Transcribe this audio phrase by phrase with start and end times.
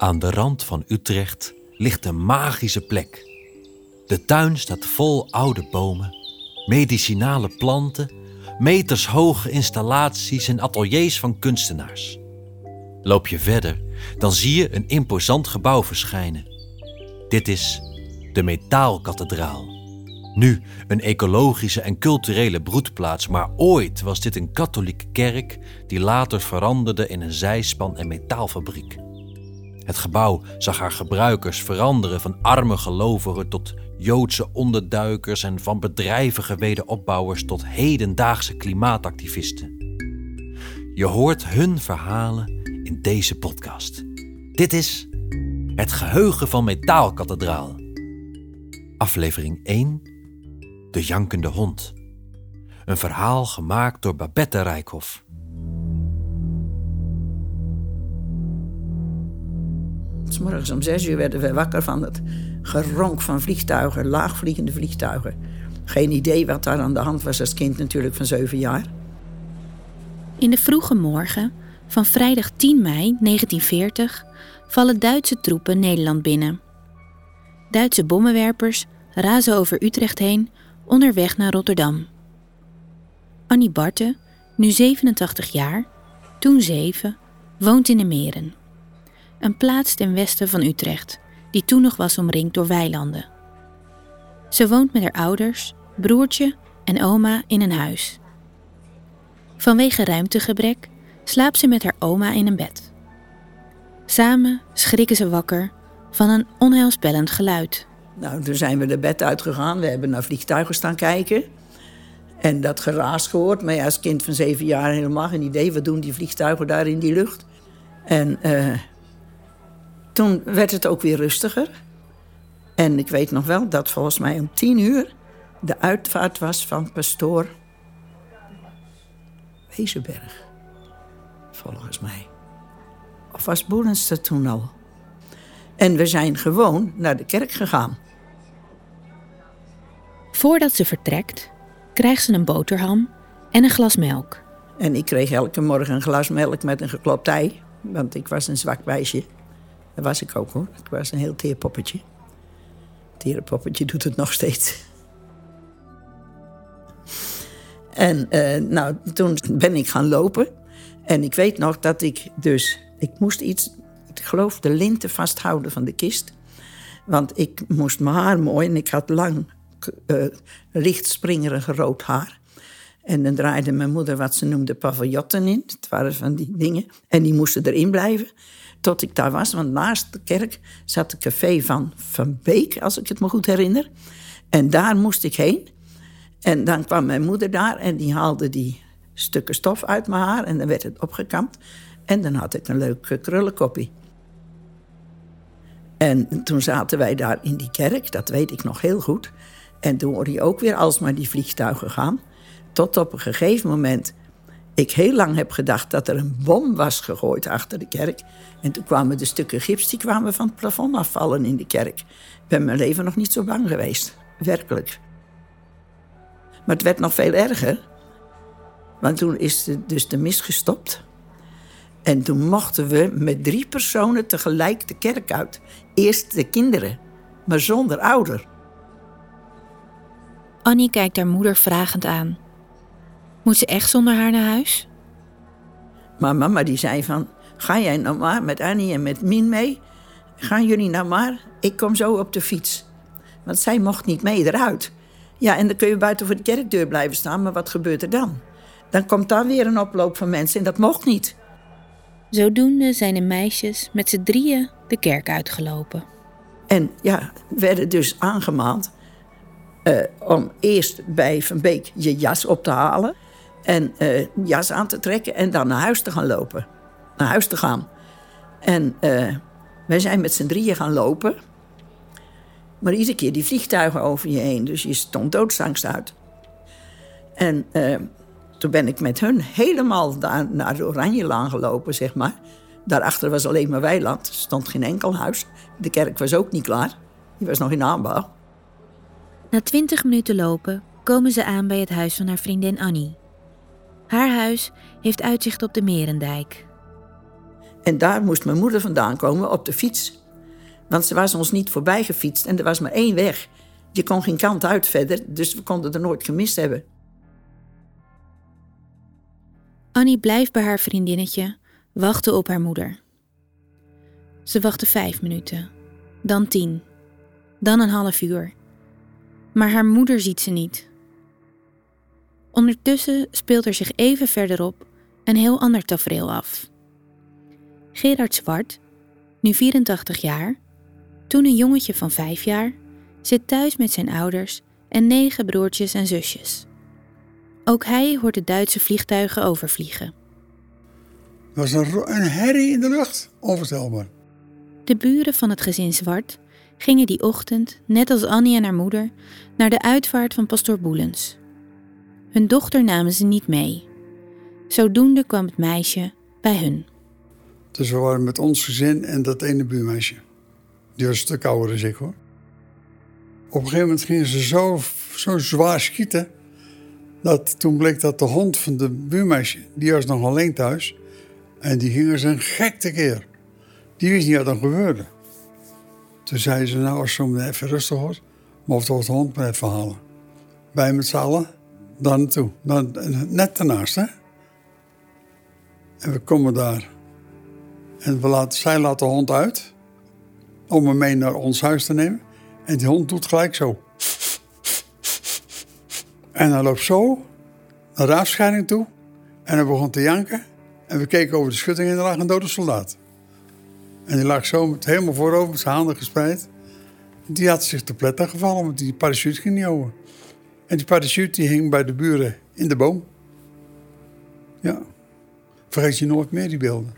[0.00, 3.28] Aan de rand van Utrecht ligt een magische plek.
[4.06, 6.16] De tuin staat vol oude bomen,
[6.66, 8.12] medicinale planten,
[8.58, 12.18] metershoge installaties en ateliers van kunstenaars.
[13.02, 13.80] Loop je verder,
[14.18, 16.46] dan zie je een imposant gebouw verschijnen.
[17.28, 17.80] Dit is
[18.32, 19.64] de Metaalkathedraal.
[20.34, 26.40] Nu een ecologische en culturele broedplaats, maar ooit was dit een katholieke kerk die later
[26.40, 29.08] veranderde in een zijspan- en metaalfabriek.
[29.84, 36.56] Het gebouw zag haar gebruikers veranderen van arme gelovigen tot Joodse onderduikers en van bedrijvige
[36.56, 39.76] wederopbouwers tot hedendaagse klimaatactivisten.
[40.94, 42.46] Je hoort hun verhalen
[42.82, 44.04] in deze podcast.
[44.52, 45.08] Dit is
[45.74, 47.74] Het Geheugen van Metaalkathedraal.
[48.96, 50.00] Aflevering 1
[50.90, 51.92] De Jankende Hond.
[52.84, 55.24] Een verhaal gemaakt door Babette Rijkhoff.
[60.40, 62.22] Morgens om zes uur werden we wakker van het
[62.62, 65.34] geronk van vliegtuigen, laagvliegende vliegtuigen.
[65.84, 68.84] Geen idee wat daar aan de hand was als kind natuurlijk van zeven jaar.
[70.38, 71.52] In de vroege morgen
[71.86, 74.24] van vrijdag 10 mei 1940
[74.68, 76.60] vallen Duitse troepen Nederland binnen.
[77.70, 80.50] Duitse bommenwerpers razen over Utrecht heen
[80.84, 82.06] onderweg naar Rotterdam.
[83.46, 84.16] Annie Barte,
[84.56, 85.84] nu 87 jaar,
[86.38, 87.16] toen 7,
[87.58, 88.59] woont in de Meren.
[89.40, 93.28] Een plaats ten westen van Utrecht, die toen nog was omringd door weilanden.
[94.48, 98.18] Ze woont met haar ouders, broertje en oma in een huis.
[99.56, 100.88] Vanwege ruimtegebrek
[101.24, 102.92] slaapt ze met haar oma in een bed.
[104.06, 105.72] Samen schrikken ze wakker
[106.10, 107.86] van een onheilspellend geluid.
[108.14, 109.80] Nou, toen zijn we de bed uitgegaan.
[109.80, 111.42] We hebben naar vliegtuigen staan kijken.
[112.38, 113.62] En dat geraas gehoord.
[113.62, 115.72] Maar ja, als kind van zeven jaar helemaal geen idee.
[115.72, 117.44] Wat doen die vliegtuigen daar in die lucht?
[118.04, 118.78] En eh,
[120.12, 121.70] toen werd het ook weer rustiger.
[122.74, 125.14] En ik weet nog wel dat volgens mij om tien uur
[125.60, 127.46] de uitvaart was van pastoor
[129.76, 130.44] Wezenberg.
[131.50, 132.28] Volgens mij.
[133.32, 134.70] Of was Boelenster toen al?
[135.76, 137.98] En we zijn gewoon naar de kerk gegaan.
[140.32, 141.50] Voordat ze vertrekt,
[141.94, 143.08] krijgt ze een boterham
[143.50, 144.42] en een glas melk.
[144.78, 147.62] En ik kreeg elke morgen een glas melk met een geklopt ei.
[147.80, 149.24] Want ik was een zwak meisje.
[150.02, 150.68] Was ik ook hoor.
[150.84, 152.00] Ik was een heel teer poppetje.
[153.44, 154.84] Poppetje doet het nog steeds.
[157.92, 160.48] En eh, nou, toen ben ik gaan lopen.
[161.04, 162.80] En ik weet nog dat ik dus...
[162.98, 163.70] Ik moest iets,
[164.14, 166.32] ik geloof, de linten vasthouden van de kist.
[167.06, 169.46] Want ik moest mijn haar mooi en ik had lang,
[170.06, 170.26] uh,
[171.66, 172.39] rood haar.
[173.02, 175.62] En dan draaide mijn moeder wat ze noemde paviljotten in.
[175.66, 176.84] Het waren van die dingen.
[177.08, 178.28] En die moesten erin blijven
[178.80, 179.52] tot ik daar was.
[179.52, 183.46] Want naast de kerk zat het café van Van Beek, als ik het me goed
[183.46, 183.90] herinner.
[184.48, 185.68] En daar moest ik heen.
[186.40, 188.82] En dan kwam mijn moeder daar en die haalde die
[189.14, 190.44] stukken stof uit mijn haar.
[190.44, 191.58] En dan werd het opgekamd.
[192.04, 193.90] En dan had ik een leuk krullenkoppie.
[195.96, 199.32] En toen zaten wij daar in die kerk, dat weet ik nog heel goed.
[199.80, 202.20] En toen hoorde je ook weer alsmaar die vliegtuigen gaan.
[202.72, 204.14] Tot op een gegeven moment
[204.74, 208.22] ik heel lang heb gedacht dat er een bom was gegooid achter de kerk.
[208.62, 212.00] En toen kwamen de stukken gips die kwamen van het plafond afvallen in de kerk.
[212.00, 214.16] Ik ben mijn leven nog niet zo bang geweest.
[214.38, 215.00] Werkelijk.
[216.66, 217.88] Maar het werd nog veel erger.
[219.00, 221.02] Want toen is de, dus de mis gestopt.
[222.02, 225.60] En toen mochten we met drie personen tegelijk de kerk uit.
[225.94, 226.98] Eerst de kinderen,
[227.46, 228.46] maar zonder ouder.
[230.62, 232.38] Annie kijkt haar moeder vragend aan.
[233.50, 234.88] Moet ze echt zonder haar naar huis?
[236.18, 239.80] Maar mama die zei van, ga jij nou maar met Annie en met Min mee?
[240.36, 241.40] Gaan jullie nou maar?
[241.60, 242.84] Ik kom zo op de fiets.
[243.44, 244.92] Want zij mocht niet mee eruit.
[245.38, 248.10] Ja, en dan kun je buiten voor de kerkdeur blijven staan, maar wat gebeurt er
[248.10, 248.38] dan?
[248.90, 251.36] Dan komt daar weer een oploop van mensen en dat mocht niet.
[252.30, 256.04] Zodoende zijn de meisjes met z'n drieën de kerk uitgelopen.
[256.66, 258.92] En ja, werden dus aangemaand
[259.84, 263.14] uh, om eerst bij Van Beek je jas op te halen
[263.62, 266.66] en uh, jas aan te trekken en dan naar huis te gaan lopen.
[267.16, 267.88] Naar huis te gaan.
[268.60, 269.36] En uh,
[269.86, 271.34] wij zijn met z'n drieën gaan lopen.
[272.78, 274.64] Maar iedere keer die vliegtuigen over je heen.
[274.64, 276.14] Dus je stond doodsangst uit.
[277.34, 277.96] En uh,
[278.58, 282.34] toen ben ik met hun helemaal daar naar de Oranjelaan gelopen, zeg maar.
[282.84, 284.26] Daarachter was alleen maar weiland.
[284.26, 285.46] Er stond geen enkel huis.
[285.76, 286.96] De kerk was ook niet klaar.
[287.38, 288.30] Die was nog in aanbouw.
[289.50, 293.19] Na twintig minuten lopen komen ze aan bij het huis van haar vriendin Annie.
[294.10, 294.70] Haar huis
[295.00, 296.66] heeft uitzicht op de Merendijk.
[297.82, 300.18] En daar moest mijn moeder vandaan komen op de fiets.
[300.88, 303.48] Want ze was ons niet voorbij gefietst en er was maar één weg.
[303.92, 306.84] Je kon geen kant uit verder, dus we konden er nooit gemist hebben.
[309.92, 311.56] Annie blijft bij haar vriendinnetje
[311.92, 313.00] wachten op haar moeder.
[314.42, 315.68] Ze wachtte vijf minuten,
[316.22, 316.82] dan tien,
[317.58, 318.52] dan een half uur.
[319.52, 320.89] Maar haar moeder ziet ze niet.
[322.52, 324.86] Ondertussen speelt er zich even verderop
[325.24, 326.70] een heel ander tafereel af.
[327.92, 328.78] Gerard Zwart,
[329.40, 330.58] nu 84 jaar,
[331.26, 332.72] toen een jongetje van 5 jaar,
[333.22, 336.66] zit thuis met zijn ouders en negen broertjes en zusjes.
[337.64, 340.06] Ook hij hoort de Duitse vliegtuigen overvliegen.
[341.54, 344.08] Er was een, een herrie in de lucht, onvoorstelbaar.
[344.84, 346.38] De buren van het gezin Zwart
[346.76, 349.10] gingen die ochtend, net als Annie en haar moeder,
[349.56, 351.38] naar de uitvaart van pastoor Boelens.
[352.30, 353.88] Hun dochter namen ze niet mee.
[354.68, 356.84] Zodoende kwam het meisje bij hun.
[357.70, 360.14] Dus we waren met ons gezin en dat ene buurmeisje.
[360.94, 362.14] Die was een stuk dan ik hoor.
[363.48, 364.80] Op een gegeven moment gingen ze zo,
[365.16, 366.28] zo zwaar schieten.
[367.22, 370.96] Dat toen bleek dat de hond van de buurmeisje, die was nog alleen thuis.
[371.60, 373.26] En die ging als een gek tekeer.
[373.96, 375.04] Die wist niet wat er gebeurde.
[376.24, 378.22] Toen zei ze, nou als zo even rustig wordt,
[378.64, 379.98] mocht de hond maar even halen.
[380.72, 381.50] Wij met z'n allen,
[382.00, 382.50] daar naartoe.
[383.28, 384.04] Net daarnaast, hè.
[385.98, 386.88] En we komen daar.
[387.98, 389.72] En we laten, zij laat de hond uit
[390.68, 392.20] om hem mee naar ons huis te nemen.
[392.64, 393.82] En die hond doet gelijk zo.
[396.32, 397.24] En hij loopt zo
[397.94, 398.86] naar de afscheiding toe.
[399.44, 400.44] En hij begon te janken.
[400.86, 402.96] En we keken over de schutting en er lag een dode soldaat.
[404.04, 406.48] En die lag zo met, helemaal voorover, zijn handen gespreid.
[407.26, 409.92] Die had zich te pletten gevallen, want die parachute ging niet over.
[410.70, 413.04] En die parachute die hing bij de buren in de boom.
[414.60, 414.82] Ja.
[415.68, 416.94] Vergeet je nooit meer die beelden.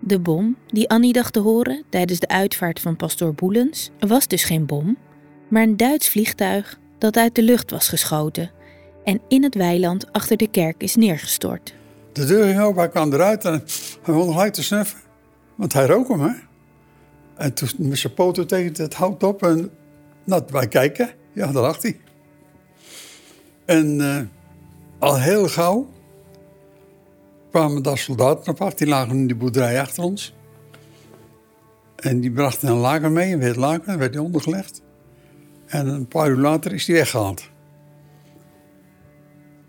[0.00, 4.44] De bom die Annie dacht te horen tijdens de uitvaart van pastoor Boelens was dus
[4.44, 4.96] geen bom,
[5.48, 8.50] maar een Duits vliegtuig dat uit de lucht was geschoten
[9.04, 11.74] en in het weiland achter de kerk is neergestort.
[12.12, 14.98] De deur ging open, hij kwam eruit en hij begon gelijk te snuffen.
[15.54, 16.32] Want hij rook hem, hè.
[17.36, 19.70] En toen met zijn poten tegen het hout op en
[20.24, 21.10] nou, wij kijken.
[21.32, 22.00] Ja, daar lag hij.
[23.68, 24.20] En uh,
[24.98, 25.86] al heel gauw
[27.50, 28.74] kwamen daar soldaten op af.
[28.74, 30.34] Die lagen in die boerderij achter ons.
[31.96, 34.82] En die brachten een lager mee, een wit lager, werd hij ondergelegd.
[35.66, 37.50] En een paar uur later is hij weggehaald.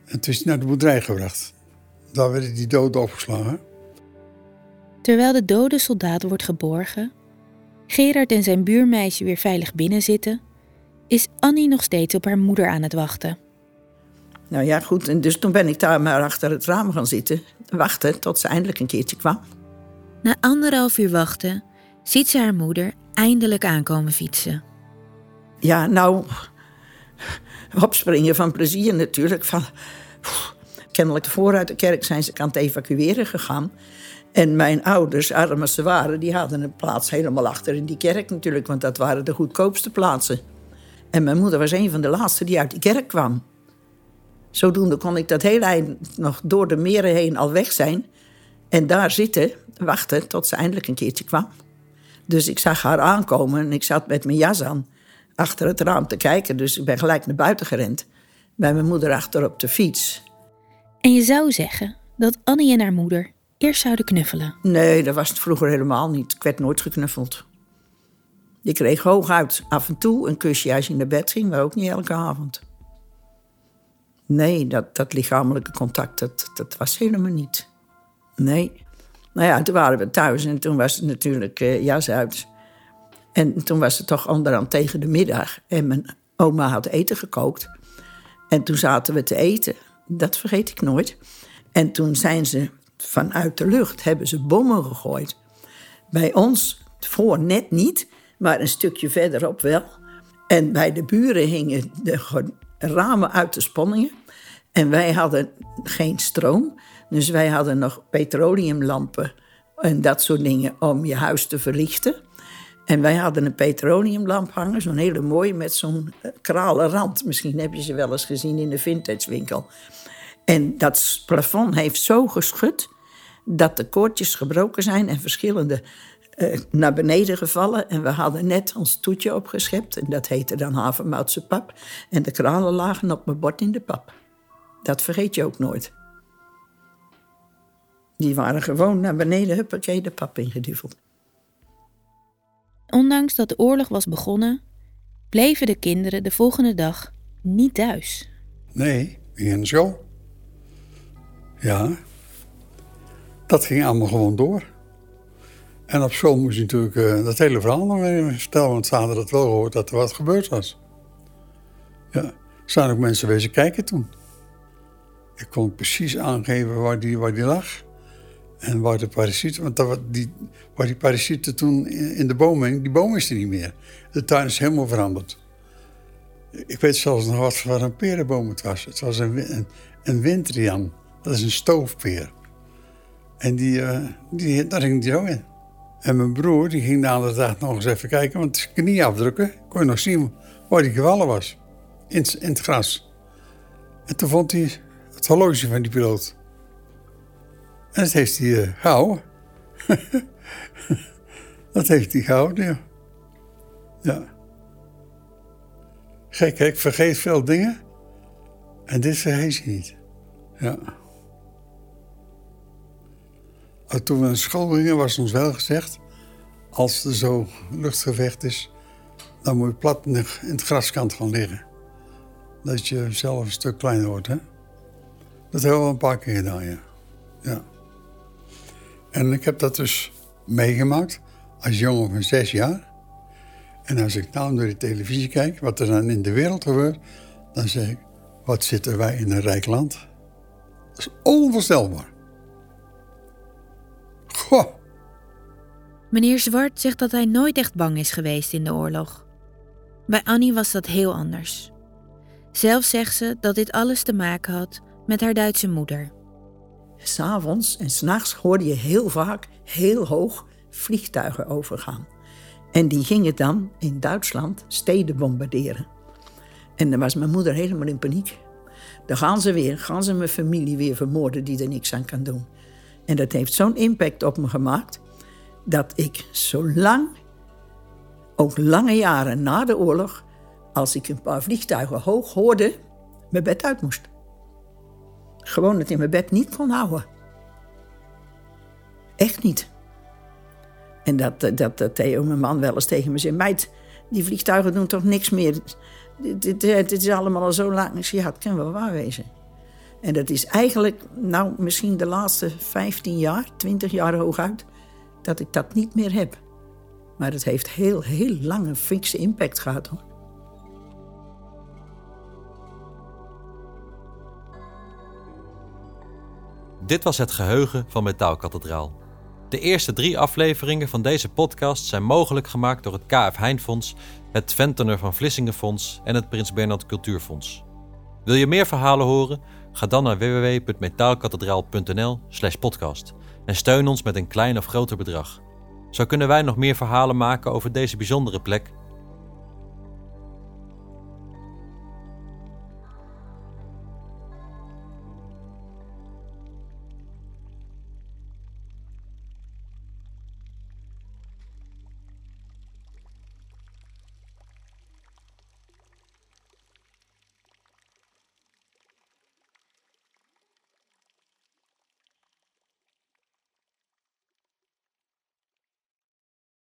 [0.06, 1.54] En toen is hij naar de boerderij gebracht.
[2.12, 3.60] Daar werden die doden opgeslagen.
[5.02, 7.12] Terwijl de dode soldaat wordt geborgen,
[7.88, 10.42] Gerard en zijn buurmeisje weer veilig binnenzitten,
[11.08, 13.38] is Annie nog steeds op haar moeder aan het wachten.
[14.50, 15.08] Nou ja, goed.
[15.08, 18.48] En dus toen ben ik daar maar achter het raam gaan zitten, wachten tot ze
[18.48, 19.40] eindelijk een keertje kwam.
[20.22, 21.64] Na anderhalf uur wachten
[22.04, 24.64] ziet ze haar moeder eindelijk aankomen fietsen.
[25.60, 26.26] Ja, nou,
[27.84, 29.46] opspringen van plezier natuurlijk.
[29.46, 29.64] Van,
[30.92, 33.72] kennelijk vooruit de kerk zijn ze aan het evacueren gegaan.
[34.32, 37.98] En mijn ouders, arm als ze waren, die hadden een plaats helemaal achter in die
[37.98, 40.40] kerk natuurlijk, want dat waren de goedkoopste plaatsen.
[41.12, 43.44] En mijn moeder was een van de laatste die uit die kerk kwam.
[44.52, 48.06] Zodoende kon ik dat hele eind nog door de meren heen al weg zijn.
[48.70, 51.48] En daar zitten, wachten tot ze eindelijk een keertje kwam.
[52.26, 54.88] Dus ik zag haar aankomen en ik zat met mijn jas aan
[55.40, 56.58] achter het raam te kijken.
[56.58, 58.06] Dus ik ben gelijk naar buiten gerend.
[58.56, 60.24] Bij mijn moeder achter op de fiets.
[61.02, 64.56] En je zou zeggen dat Annie en haar moeder eerst zouden knuffelen.
[64.62, 66.34] Nee, dat was het vroeger helemaal niet.
[66.34, 67.46] Ik werd nooit geknuffeld.
[68.62, 71.76] Je kreeg hooguit af en toe een kusje als je naar bed ging, maar ook
[71.76, 72.62] niet elke avond.
[74.30, 76.20] Nee, dat, dat lichamelijke contact,
[76.54, 77.70] dat, was helemaal niet.
[78.36, 78.86] Nee.
[79.34, 82.48] Nou ja, toen waren we thuis en toen was het natuurlijk uh, jas uit.
[83.34, 85.60] En toen was het toch onderhand tegen de middag.
[85.68, 87.70] En mijn oma had eten gekookt.
[88.50, 89.76] En toen zaten we te eten.
[90.08, 91.18] Dat vergeet ik nooit.
[91.72, 95.38] En toen zijn ze vanuit de lucht, hebben ze bommen gegooid.
[96.10, 98.08] Bij ons voor net niet,
[98.38, 99.84] maar een stukje verderop wel.
[100.48, 104.12] En bij de buren hingen de ramen uit de spanningen.
[104.72, 105.50] En wij hadden
[105.84, 106.80] geen stroom.
[107.10, 109.34] Dus wij hadden nog petroleumlampen
[109.76, 112.16] en dat soort dingen om je huis te verlichten.
[112.86, 117.26] En wij hadden een petroleumlamp hangen, zo'n hele mooie met zo'n eh, kralen rand.
[117.26, 119.68] Misschien heb je ze wel eens gezien in de vintage winkel.
[120.46, 122.90] En dat plafond heeft zo geschud
[123.46, 125.84] dat de koordjes gebroken zijn en verschillende
[126.36, 127.90] uh, naar beneden gevallen.
[127.90, 131.74] En we hadden net ons toetje opgeschept en dat heette dan havermoutse pap.
[132.10, 134.14] En de kranen lagen op mijn bord in de pap.
[134.84, 135.94] Dat vergeet je ook nooit.
[138.18, 140.96] Die waren gewoon naar beneden, huppakee, de pap ingeduveld.
[142.88, 144.62] Ondanks dat de oorlog was begonnen,
[145.30, 148.30] bleven de kinderen de volgende dag niet thuis.
[148.74, 150.06] Nee, gingen naar school.
[151.60, 151.98] Ja,
[153.48, 154.64] dat ging allemaal gewoon door.
[155.86, 158.96] En op school moest je natuurlijk uh, dat hele verhaal nog weer vertellen, want ze
[158.96, 160.80] hadden dat wel gehoord dat er wat gebeurd was.
[162.12, 162.34] Ja, er
[162.66, 164.08] zijn ook mensen wezen kijken toen.
[165.40, 167.66] Ik kon precies aangeven waar die, waar die lag.
[168.60, 170.32] En waar de parasieten, want dat, die,
[170.76, 173.74] waar die parasieten toen in de boom hing, die boom is er niet meer.
[174.12, 175.38] De tuin is helemaal veranderd.
[176.52, 178.86] Ik weet zelfs nog wat voor een perenboom het was.
[178.86, 179.68] Het was een, een,
[180.04, 180.92] een.
[181.22, 182.32] Dat is een stoofpeer.
[183.38, 185.44] En die, uh, die, daar ging die zo in.
[186.00, 189.06] En mijn broer die ging de andere dag nog eens even kijken, want zijn knie
[189.06, 190.34] afdrukken, kon je nog zien
[190.70, 191.58] waar die gevallen was.
[192.08, 193.12] In, in het gras.
[194.06, 194.72] En toen vond hij
[195.20, 196.36] het horloge van die piloot.
[197.92, 199.22] En dat heeft hij uh, gehouden.
[201.74, 202.80] dat heeft hij gehouden, ja.
[204.02, 204.24] Ja.
[206.30, 207.80] Gek, ik vergeet veel dingen.
[208.86, 209.96] En dit vergeet je niet.
[210.58, 210.78] Ja.
[213.88, 216.00] En toen we naar school gingen, was ons wel gezegd...
[216.70, 218.72] als er zo luchtgevecht is...
[219.42, 221.66] dan moet je plat in het graskant gaan liggen.
[222.64, 224.36] Dat je zelf een stuk kleiner wordt, hè.
[225.50, 226.78] Dat hebben we een paar keer gedaan, ja.
[227.42, 227.64] ja.
[229.12, 230.12] En ik heb dat dus
[230.46, 231.20] meegemaakt
[231.60, 232.88] als jongen van zes jaar.
[233.84, 236.98] En als ik nou door de televisie kijk, wat er dan in de wereld gebeurt,
[237.54, 237.98] dan zeg ik,
[238.46, 240.08] wat zitten wij in een rijk land?
[240.90, 242.10] Dat is onvoorstelbaar.
[244.28, 244.66] Goh.
[246.10, 249.26] Meneer Zwart zegt dat hij nooit echt bang is geweest in de oorlog.
[250.08, 251.72] Bij Annie was dat heel anders.
[252.52, 256.12] Zelf zegt ze dat dit alles te maken had met haar Duitse moeder.
[256.98, 262.08] S'avonds en s'nachts hoorde je heel vaak, heel hoog, vliegtuigen overgaan.
[262.72, 265.88] En die gingen dan in Duitsland steden bombarderen.
[266.76, 268.38] En dan was mijn moeder helemaal in paniek.
[269.06, 272.24] Dan gaan ze weer, gaan ze mijn familie weer vermoorden die er niks aan kan
[272.24, 272.46] doen.
[273.06, 275.00] En dat heeft zo'n impact op me gemaakt
[275.66, 277.10] dat ik zo lang,
[278.36, 280.24] ook lange jaren na de oorlog,
[280.74, 282.76] als ik een paar vliegtuigen hoog hoorde,
[283.30, 284.10] mijn bed uit moest.
[285.50, 287.06] Gewoon het in mijn bed niet kon houden.
[289.16, 289.70] Echt niet.
[291.04, 293.70] En dat, dat, dat Theo, mijn man, wel eens tegen me zei: Meid,
[294.10, 295.60] die vliegtuigen doen toch niks meer.
[296.18, 297.98] Dit, dit, is allemaal al zo lang.
[297.98, 299.26] Ik zei: Ja, het kan wel waar wezen.
[300.02, 304.66] En dat is eigenlijk, nou, misschien de laatste 15 jaar, 20 jaar hooguit,
[305.22, 306.38] dat ik dat niet meer heb.
[307.18, 310.09] Maar het heeft heel, heel lang een fikse impact gehad hoor.
[316.86, 318.92] Dit was het geheugen van Metaalkathedraal.
[319.50, 323.96] De eerste drie afleveringen van deze podcast zijn mogelijk gemaakt door het KF Heinfonds,
[324.32, 327.64] het Ventener van Vlissingen Fonds en het Prins Bernhard Cultuurfonds.
[328.24, 329.42] Wil je meer verhalen horen?
[329.72, 333.14] Ga dan naar www.metaalkathedraal.nl/podcast
[333.46, 335.42] en steun ons met een klein of groter bedrag.
[335.90, 338.72] Zo kunnen wij nog meer verhalen maken over deze bijzondere plek